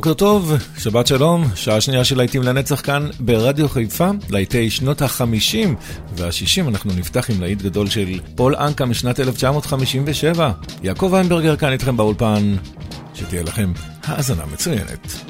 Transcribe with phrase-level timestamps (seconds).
[0.00, 5.68] בוקר טוב, שבת שלום, שעה שנייה של להיטים לנצח כאן ברדיו חיפה, להיטי שנות ה-50
[6.16, 10.52] וה-60, אנחנו נפתח עם להיט גדול של פול אנקה משנת 1957.
[10.82, 12.56] יעקב ויינברגר כאן איתכם באולפן,
[13.14, 13.72] שתהיה לכם
[14.04, 15.29] האזנה מצוינת.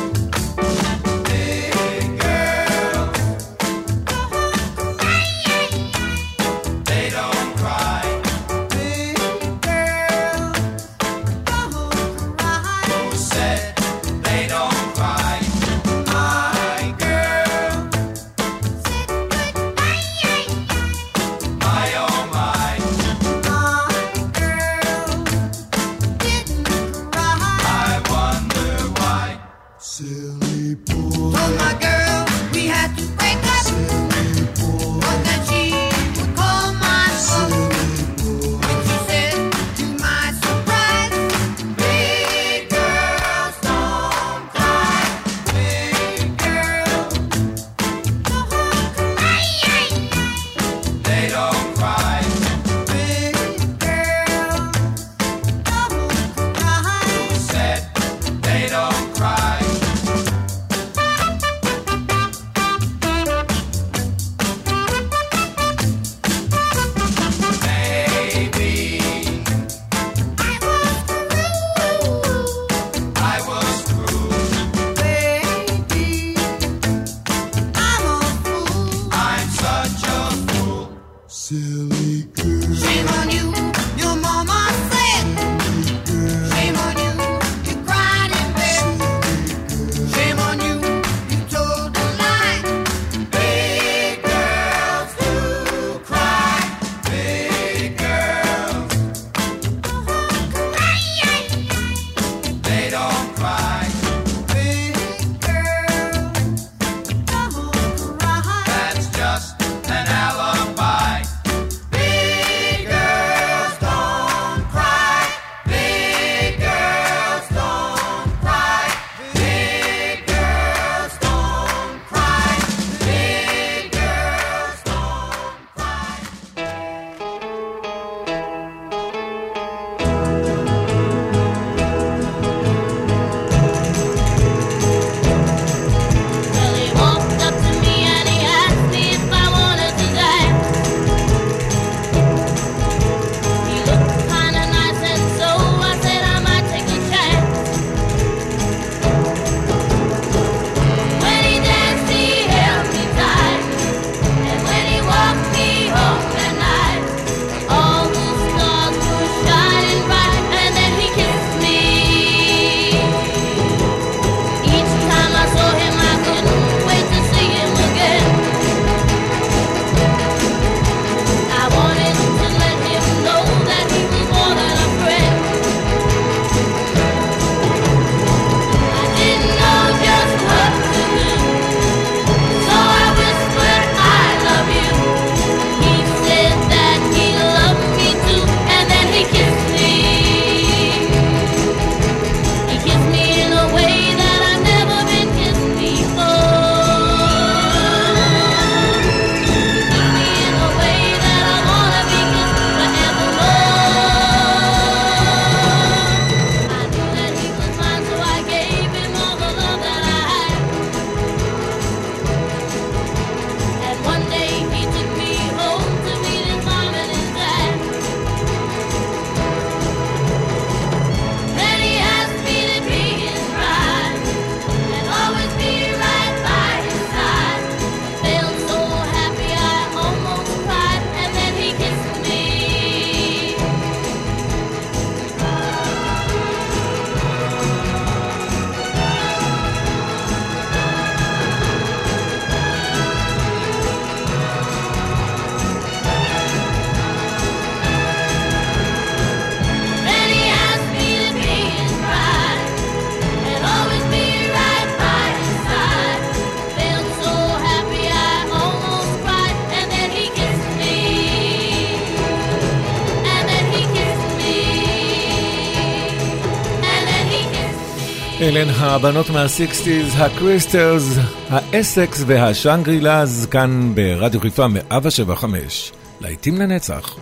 [268.57, 271.17] הן הבנות מה-60's, הקריסטרס,
[271.49, 275.91] האסקס והשאנגרילאז, כאן ברדיו חיפה 175.
[276.21, 277.15] להיטים לנצח.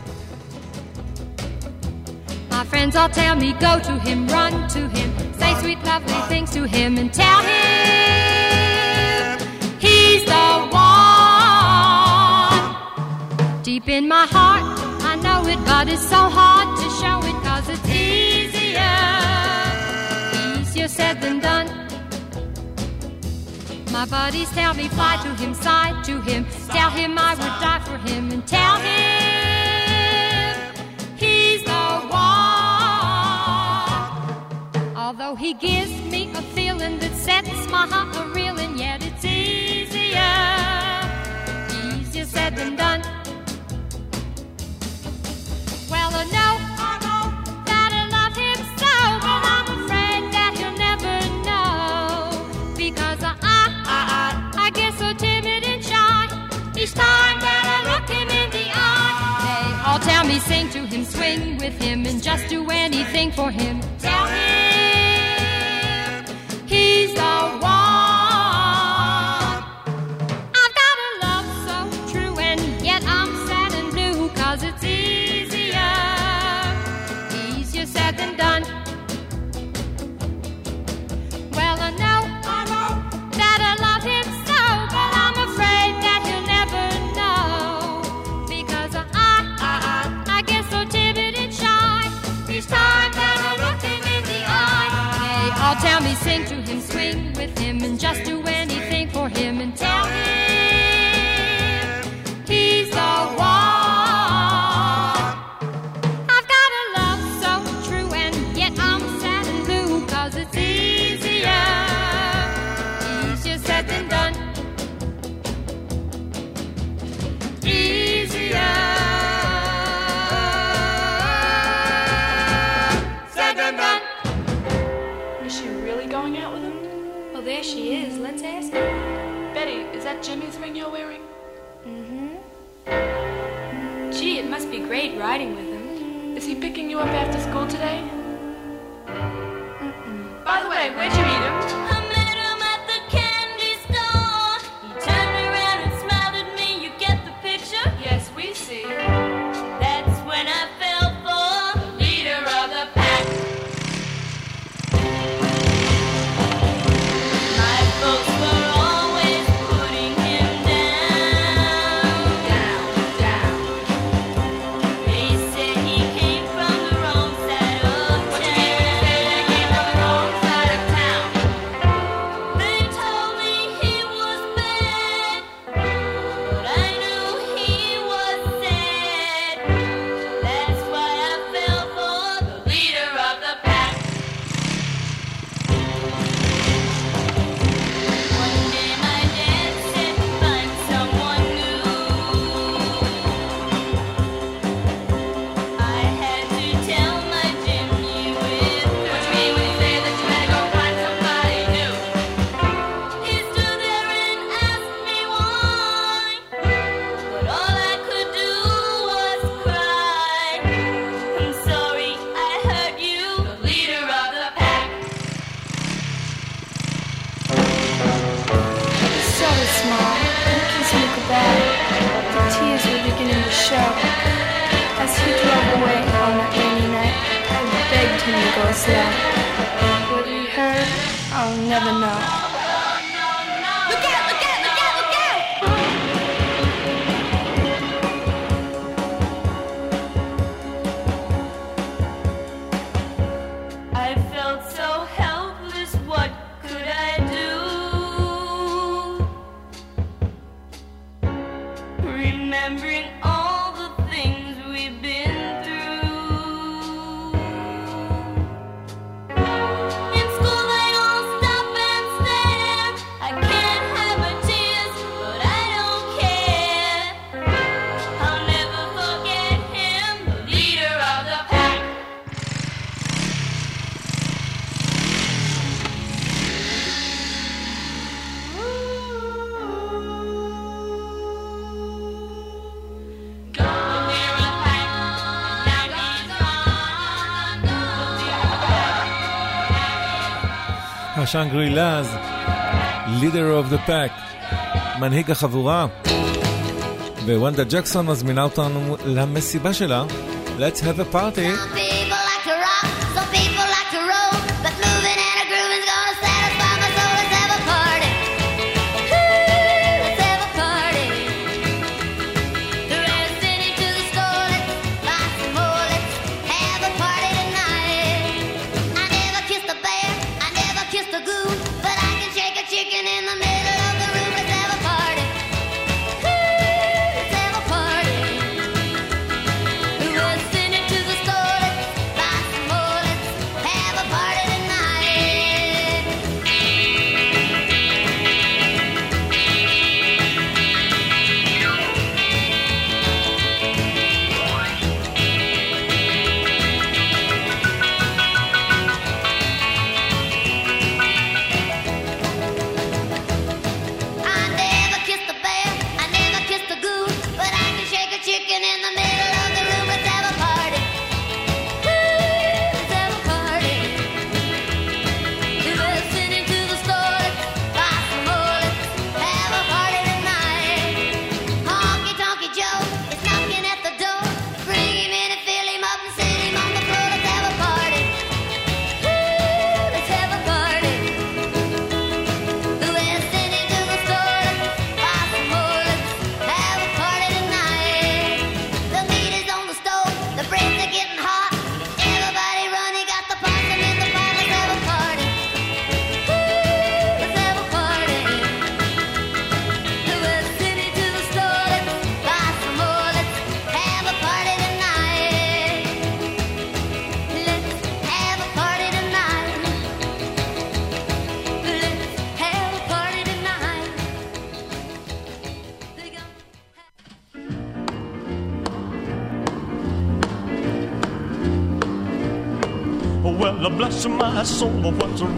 [2.71, 5.09] friends all tell me go to him, run to him,
[5.39, 9.39] say sweet lovely things to him and tell him
[9.85, 11.49] he's the one.
[13.63, 14.63] Deep in my heart,
[15.11, 16.87] I know it, but it's so hard to
[20.79, 21.67] easier said than done.
[23.91, 27.81] My buddies tell me fly to him, side to him, tell him I would die
[27.83, 29.75] for him, and tell him
[31.17, 31.71] he's the
[32.07, 32.45] one.
[34.95, 40.33] Although he gives me a feeling that sets my heart a reeling, yet it's easier,
[41.99, 43.01] easier said than done.
[45.89, 46.68] Well, I know.
[60.39, 63.81] Sing sang to him, swing with him, and just do anything for him.
[63.99, 65.45] Tell him
[66.65, 67.78] he's the one.
[97.39, 98.58] with him in just a way.
[136.99, 137.38] up after
[291.29, 292.15] השאנגרי לאז,
[293.21, 294.11] leader of the pack,
[294.99, 295.85] מנהיג החבורה.
[297.25, 300.03] ווונדה ג'קסון מזמינה אותנו למסיבה שלה,
[300.59, 301.88] let's have a party.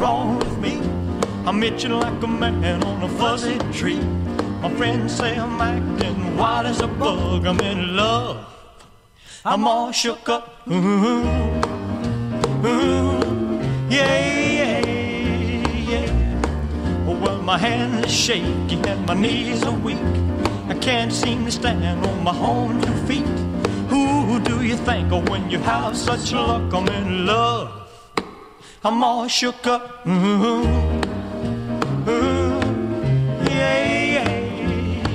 [0.02, 0.82] Wrong with me?
[1.46, 4.02] I'm itching like a man on a fuzzy tree.
[4.62, 7.46] My friends say I'm acting wild as a bug.
[7.46, 8.38] I'm in love.
[9.46, 10.68] I'm all shook up.
[10.68, 10.74] Ooh,
[12.66, 13.20] ooh,
[13.90, 14.18] yeah,
[14.60, 14.80] yeah,
[15.92, 17.08] yeah.
[17.08, 20.00] Oh, well, my hands are shaky and my knees are weak.
[20.68, 23.28] I can't seem to stand on my own two feet.
[23.90, 26.74] Who do you think of when you have such luck?
[26.74, 27.81] I'm in love.
[28.84, 30.08] I'm all shook up.
[30.08, 30.12] Ooh,
[32.10, 32.60] ooh,
[33.48, 34.28] yeah, yeah,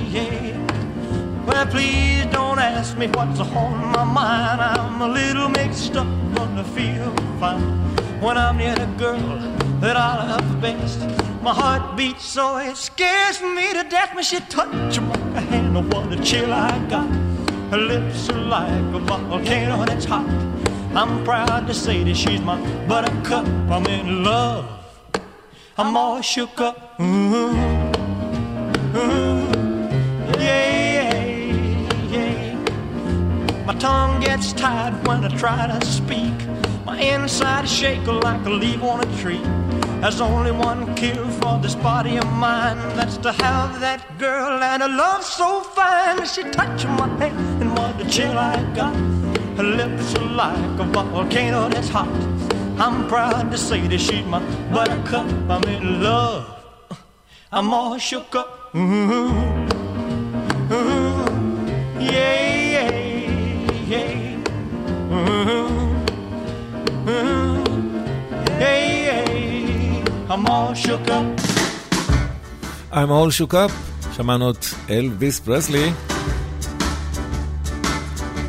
[0.09, 1.45] yeah.
[1.45, 4.61] Well, please don't ask me what's on my mind.
[4.61, 7.61] I'm a little mixed up, but I feel fine
[8.21, 9.37] when I'm near the girl
[9.81, 11.01] that I love best.
[11.41, 15.75] My heart beats so it scares me to death when she touches my hand.
[15.75, 17.09] Oh, what a chill I got.
[17.71, 20.25] Her lips are like a volcano that's hot.
[20.97, 23.45] I'm proud to say that she's my buttercup.
[23.69, 24.65] I'm in love.
[25.77, 26.99] I'm all shook up.
[26.99, 27.53] Ooh,
[28.95, 29.45] ooh,
[30.39, 33.63] yeah, yeah, yeah.
[33.67, 36.33] My tongue gets tied when I try to speak.
[36.83, 39.43] My inside is like a leaf on a tree.
[40.01, 42.79] There's only one cure for this body of mine.
[42.95, 46.25] That's to have that girl and a love so fine.
[46.25, 49.16] She touching my hand and what a chill I got.
[49.56, 52.08] Her lips are like a volcano that's hot.
[52.78, 54.40] I'm proud to say that she's my
[54.74, 55.26] buttercup.
[55.48, 56.44] I'm in love.
[57.52, 58.48] I'm all shook up.
[58.74, 58.80] Ooh,
[60.72, 61.26] ooh,
[62.00, 62.40] yeah,
[62.74, 62.90] yeah,
[63.92, 65.16] yeah.
[65.16, 65.52] Ooh,
[67.10, 67.64] ooh,
[68.62, 70.32] yeah, yeah.
[70.32, 71.26] I'm all shook up.
[72.90, 73.70] I'm all shook up,
[74.16, 75.92] שמענו את אלוויס פרסלי.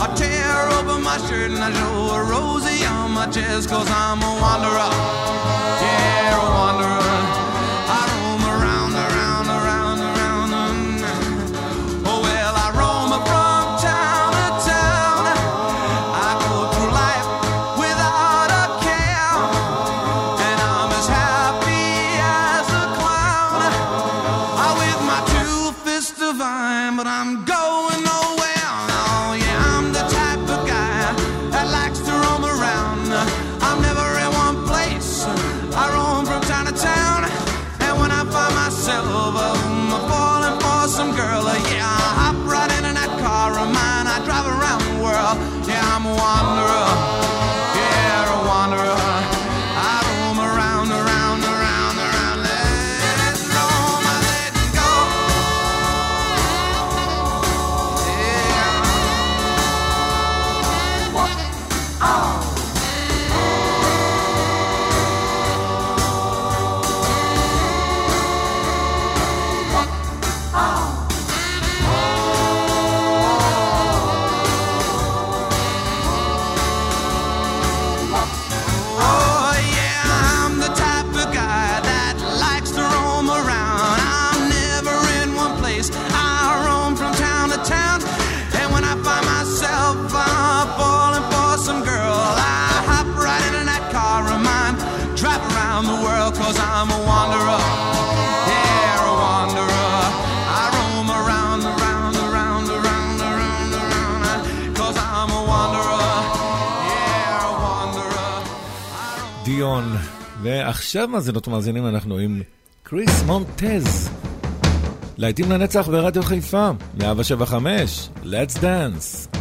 [0.00, 4.22] I tear open my shirt and I show a rosy on my chest, cause I'm
[4.22, 4.90] a wanderer.
[5.82, 5.97] Yeah,
[96.48, 97.60] cause I'm a wanderer.
[98.52, 99.90] Yeah, a wanderer.
[100.60, 106.06] I roam around, around, around, around, around, cause I'm a wanderer.
[106.92, 108.32] Yeah, a wanderer.
[110.42, 112.42] ועכשיו מאזינות ומאזינים אנחנו עם
[112.82, 114.10] קריס מונטז.
[115.16, 119.37] להיטים לנצח ברדיו חיפה, 175, Let's Dance.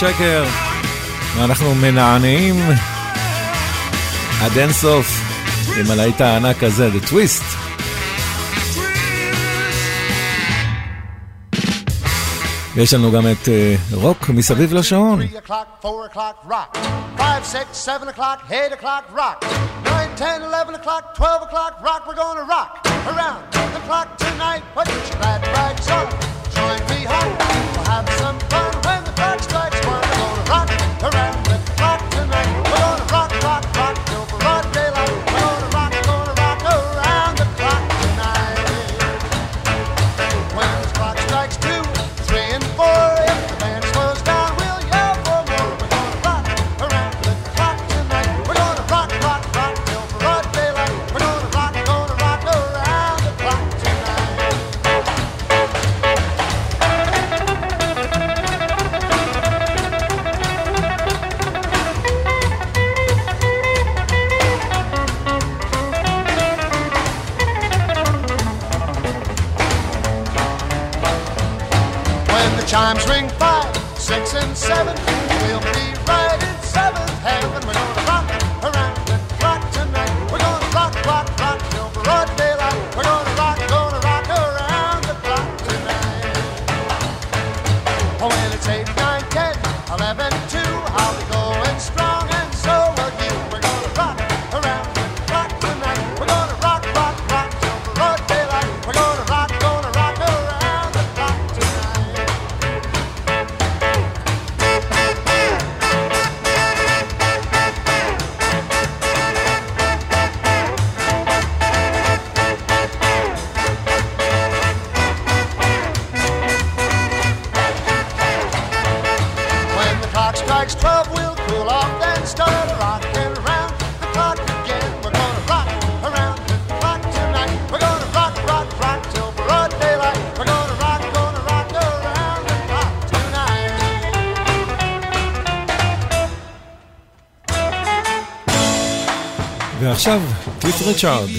[0.00, 0.44] צ'קר,
[1.36, 2.56] ואנחנו מנענעים
[4.42, 5.06] עד אינסוף
[5.80, 7.44] עם הלהיט הענק הזה, The Twist.
[12.76, 13.48] יש לנו גם את
[13.92, 15.20] רוק מסביב לשעון.
[23.10, 23.40] around
[23.76, 26.08] the clock tonight, put your glad rags on.
[26.56, 27.34] Join me home,
[27.74, 28.19] we'll have
[72.90, 75.09] chimes ring five, six, and seven,
[140.89, 141.29] ריצ'ארד,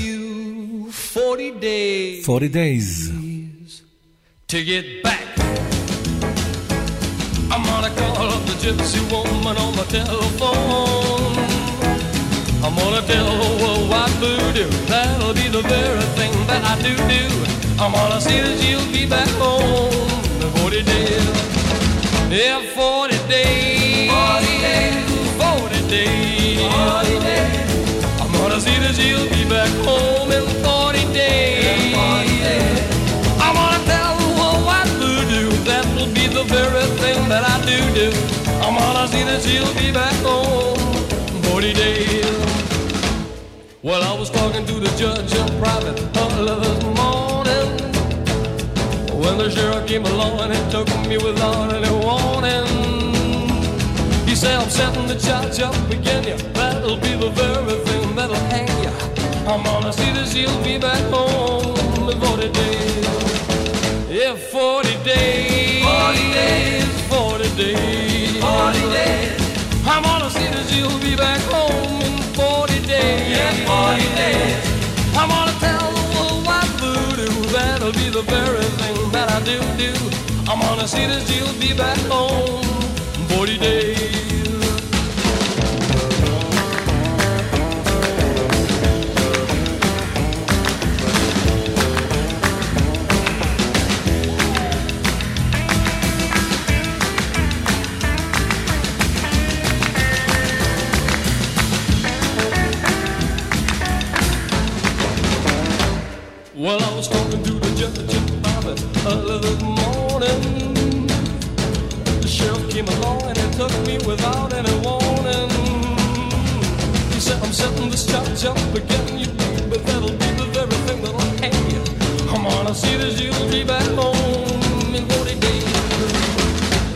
[1.14, 2.86] 40 days 40 Days.
[4.52, 5.22] to get back.
[7.52, 11.34] I'm gonna call up the gypsy woman on my telephone.
[12.64, 16.94] I'm gonna tell her what white voodoo, that'll be the very thing that I do
[17.14, 17.24] do.
[17.82, 20.10] I'm gonna see that she'll be back home
[20.42, 21.26] in 40 days.
[22.30, 24.10] Yeah, 40 days.
[24.10, 25.04] 40 days.
[25.42, 26.58] 40 days.
[26.70, 27.59] 40 days.
[28.91, 31.95] That she'll be back home in 40 days.
[31.95, 32.43] 40.
[33.39, 37.55] I'm gonna tell her what white voodoo, that will be the very thing that I
[37.63, 38.11] do do.
[38.59, 40.75] I'm gonna see that she'll be back home
[41.07, 42.25] in 40 days.
[43.81, 47.69] Well, I was talking to the judge in private early this morning.
[49.23, 52.67] When the sheriff came along and took me without any warning.
[54.27, 56.35] He said, I'm setting the charge up again, yeah.
[56.51, 58.80] That'll be the very thing that'll hang.
[59.47, 61.75] I'm gonna see that she'll be back home
[62.09, 63.07] in 40 days.
[64.07, 65.83] Yeah, 40 days.
[65.83, 66.85] 40 days.
[67.09, 68.37] 40 days.
[68.37, 69.41] 40 days.
[69.87, 73.33] I'm gonna see that she'll be back home in 40 days.
[73.33, 74.61] Yeah, 40 days.
[75.17, 79.57] I'm gonna tell the world white voodoo that'll be the very thing that I do
[79.75, 79.91] do.
[80.49, 82.61] I'm gonna see that she'll be back home
[83.17, 83.90] in 40 days.
[117.51, 119.27] I'm setting this chop chop again, you
[119.67, 121.83] but that'll be the very thing that'll hang you.
[122.31, 125.67] I'm gonna see that you'll be back home in 40 days.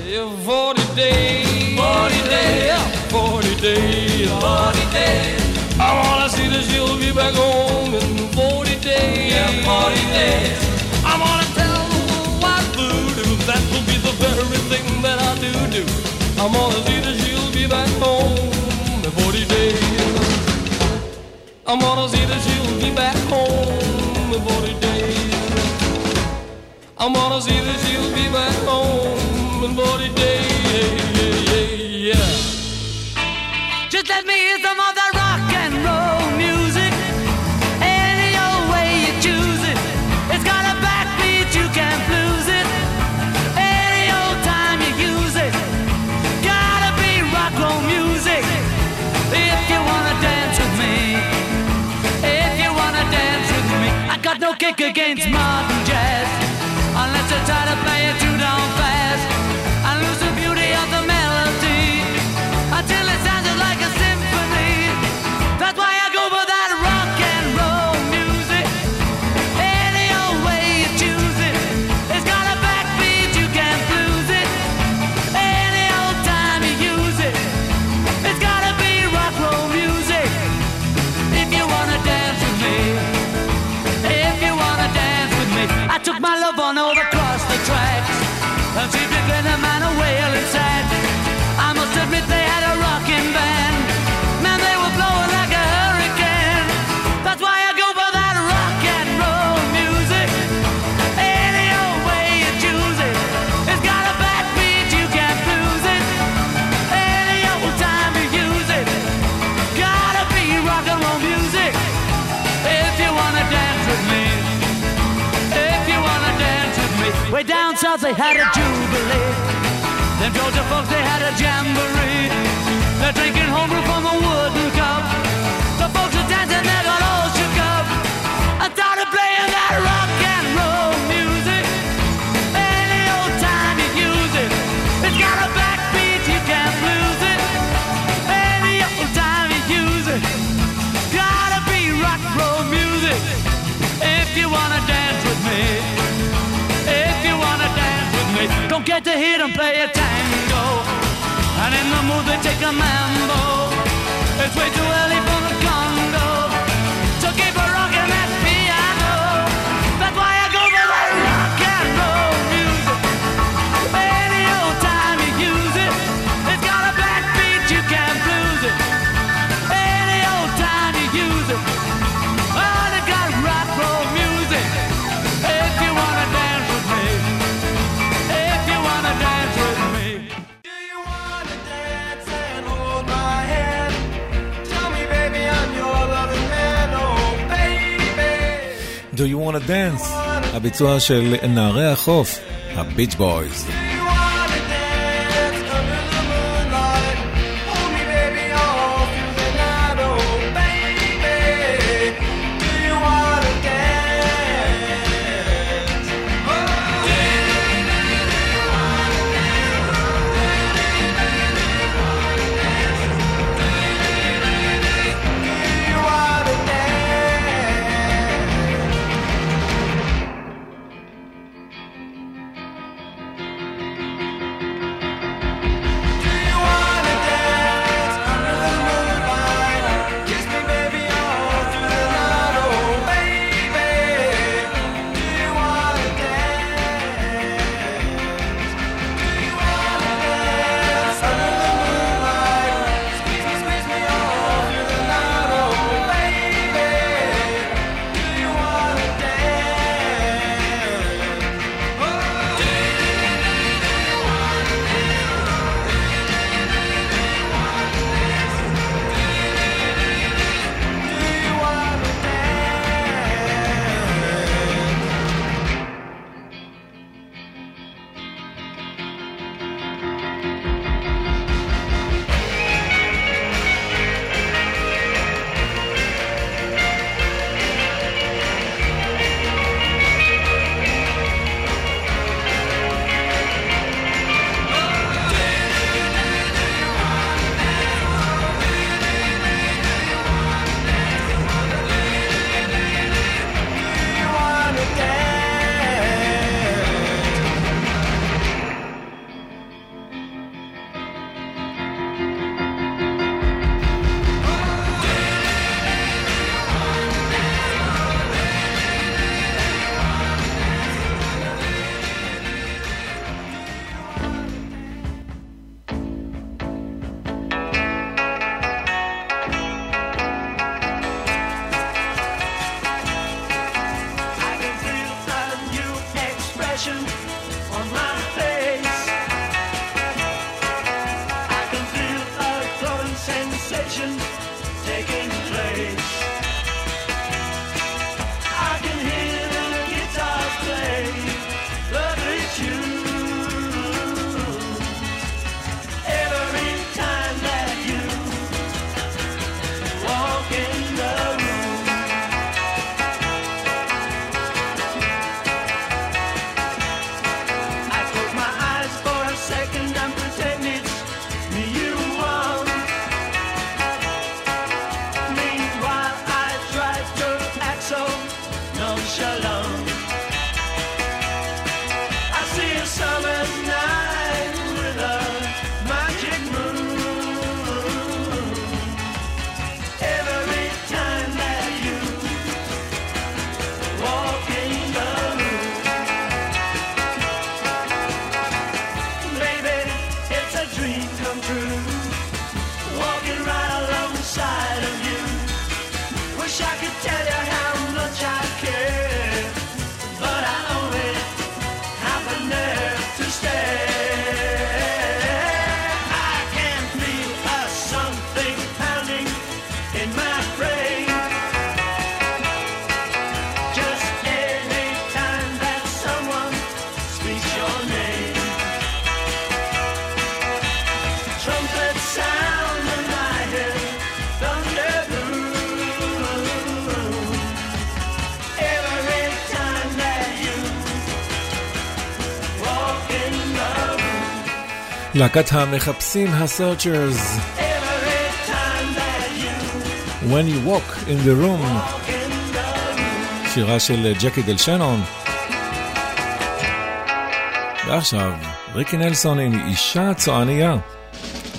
[0.08, 1.76] Yeah, 40 days.
[1.76, 2.72] 40 days.
[2.72, 4.32] Yeah, 40 days.
[4.32, 5.44] 40 days.
[5.76, 9.36] I wanna see that you'll be back home in 40 days.
[9.36, 10.56] Yeah, 40 days.
[11.04, 11.84] I'm gonna tell
[12.16, 15.84] the white voodoo that will be the very thing that I do do.
[16.40, 18.35] I'm gonna see that you'll be back home.
[21.76, 25.14] I'm gonna see that she'll be back home before the day.
[26.98, 29.20] I'm gonna see that she'll be back home
[29.60, 30.40] before the day.
[30.72, 33.90] Yeah, yeah, yeah.
[33.90, 34.95] Just let me hear some of
[54.74, 55.75] kick against modern
[118.06, 119.34] they had a jubilee.
[120.20, 121.75] Them Georgia folks, they had a jam.
[152.42, 153.70] take a mambo.
[154.44, 154.85] It's way too
[189.16, 190.08] Do You Wanna Dance,
[190.54, 192.40] הביצוע של נערי החוף,
[192.76, 193.85] הביץ' בויז.
[435.16, 437.38] להקת המחפשים הסרצ'רס
[440.22, 441.66] When You Walk in the Room.
[443.54, 445.02] שירה של ג'קי דל שנון
[447.88, 448.32] ועכשיו
[448.76, 450.76] ריקי נלסון עם אישה צועניה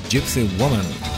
[0.08, 1.15] ג'יפסי וומן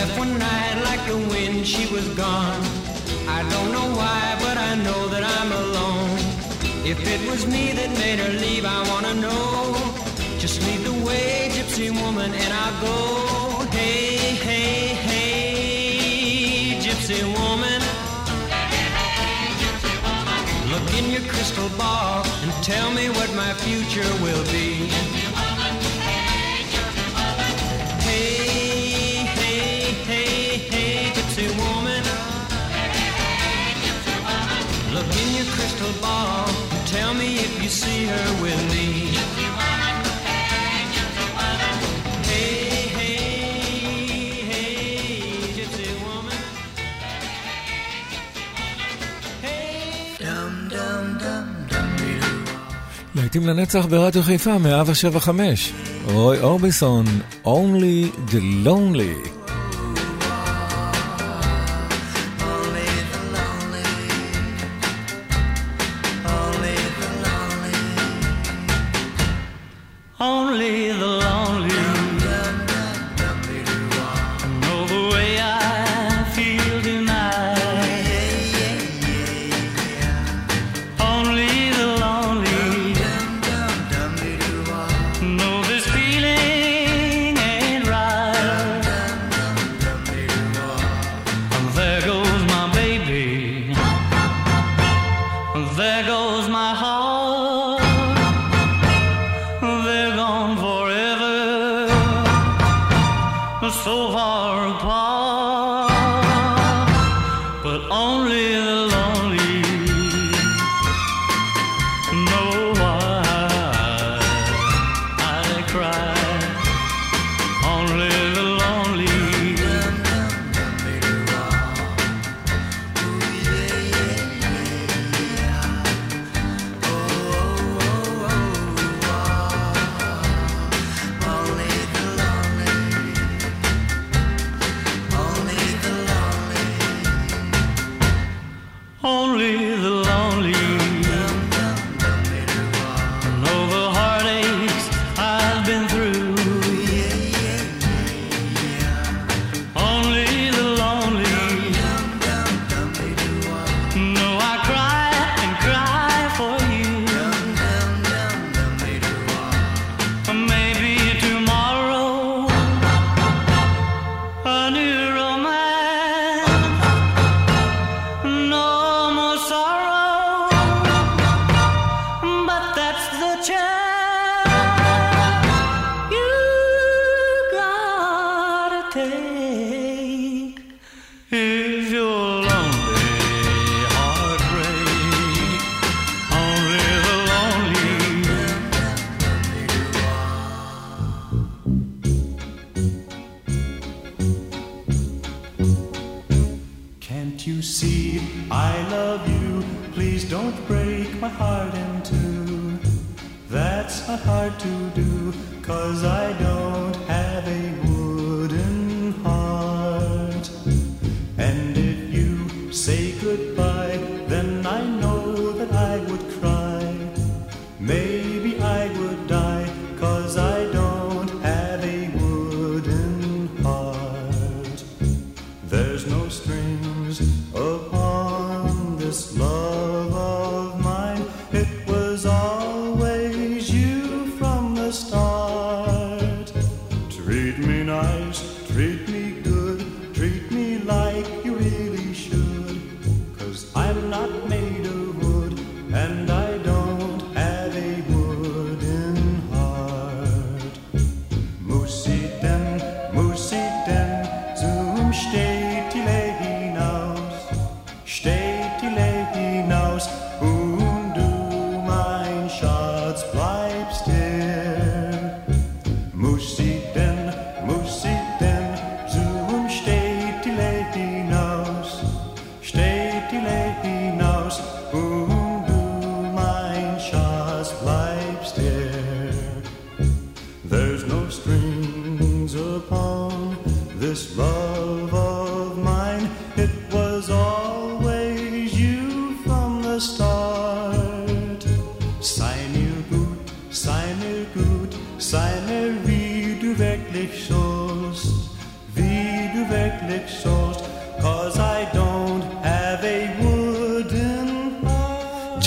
[0.00, 2.62] left one night like the wind, she was gone.
[3.38, 6.18] I don't know why, but I know that I'm alone.
[6.92, 9.48] If it was me that made her leave, I wanna know.
[10.42, 12.98] Just lead the way, gypsy woman, and I'll go.
[13.76, 14.16] Hey,
[14.48, 14.78] hey,
[15.08, 17.80] hey, gypsy woman.
[20.72, 25.19] Look in your crystal ball and tell me what my future will be.
[35.80, 36.46] crystal ball.
[36.86, 38.88] Tell me if you see her with me.
[53.14, 55.30] להיטים לנצח ברדיו חיפה, 107.5.
[56.04, 57.04] רוי אורביסון,
[57.44, 59.39] Only the Lonely.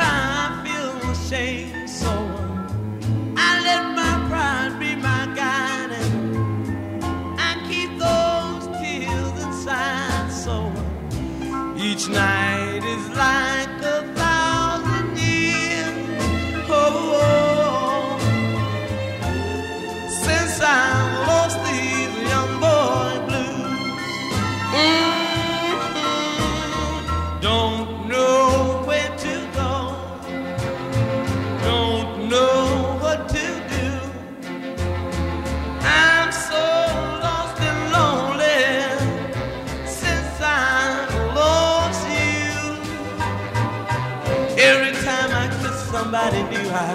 [0.00, 0.27] if
[46.10, 46.88] somebody new, I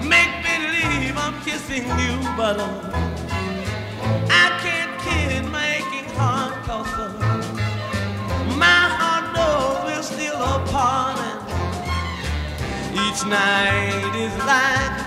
[0.00, 2.56] make believe I'm kissing you, but
[4.30, 6.54] I can't kid making heart
[8.56, 11.18] my heart knows we're still apart.
[12.72, 15.03] And each night is like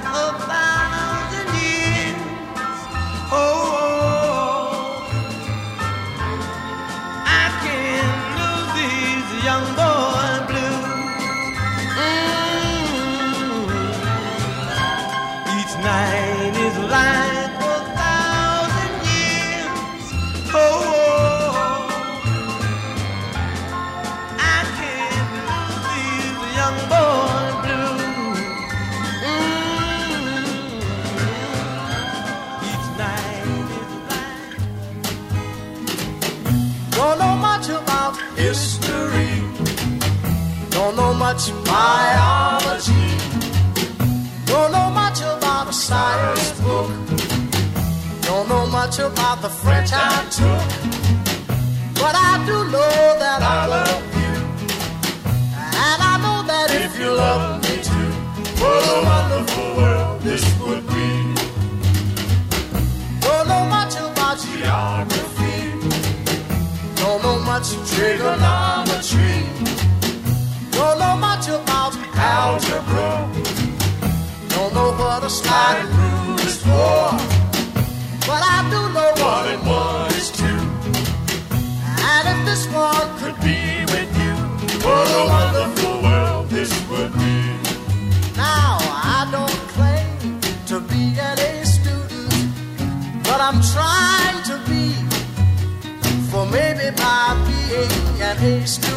[41.67, 43.07] biology.
[44.45, 46.89] Don't know much about a science book.
[48.21, 50.65] Don't know much about the French I took.
[52.01, 54.35] But I do know that I love you.
[55.85, 58.11] And I know that if you love me too,
[58.61, 61.09] what a wonderful world this would be.
[63.25, 65.57] Don't know much about geography.
[67.01, 69.56] Don't know much trigonometry.
[71.47, 73.31] Much about algebra.
[74.49, 77.11] Don't know what a sliding rule is for.
[78.27, 80.59] But I do know one and one is two.
[82.11, 83.59] And if this one could be
[83.93, 84.35] with you,
[84.85, 87.37] what a wonderful world this would be.
[88.35, 88.77] Now,
[89.15, 94.77] I don't claim to be an A student, but I'm trying to be.
[98.37, 98.96] hey student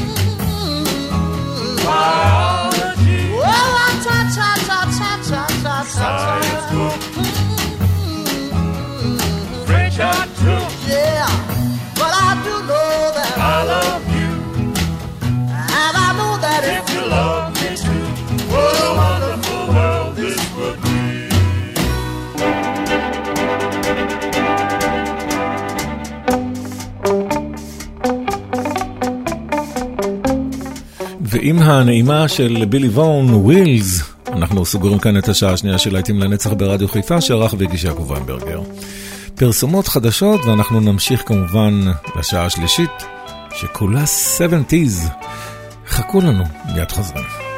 [10.87, 11.27] Yeah,
[11.95, 14.00] but I do know that I love
[31.31, 36.53] ועם הנעימה של בילי וון, ווילס, אנחנו סוגרים כאן את השעה השנייה של להיטים לנצח
[36.53, 38.61] ברדיו חיפה, שערך והגיש יעקב ויינברגר.
[39.35, 41.81] פרסומות חדשות, ואנחנו נמשיך כמובן
[42.19, 42.91] לשעה השלישית,
[43.55, 44.03] שכולה
[44.37, 45.07] 70's.
[45.87, 47.50] חכו לנו, מיד חוזרים.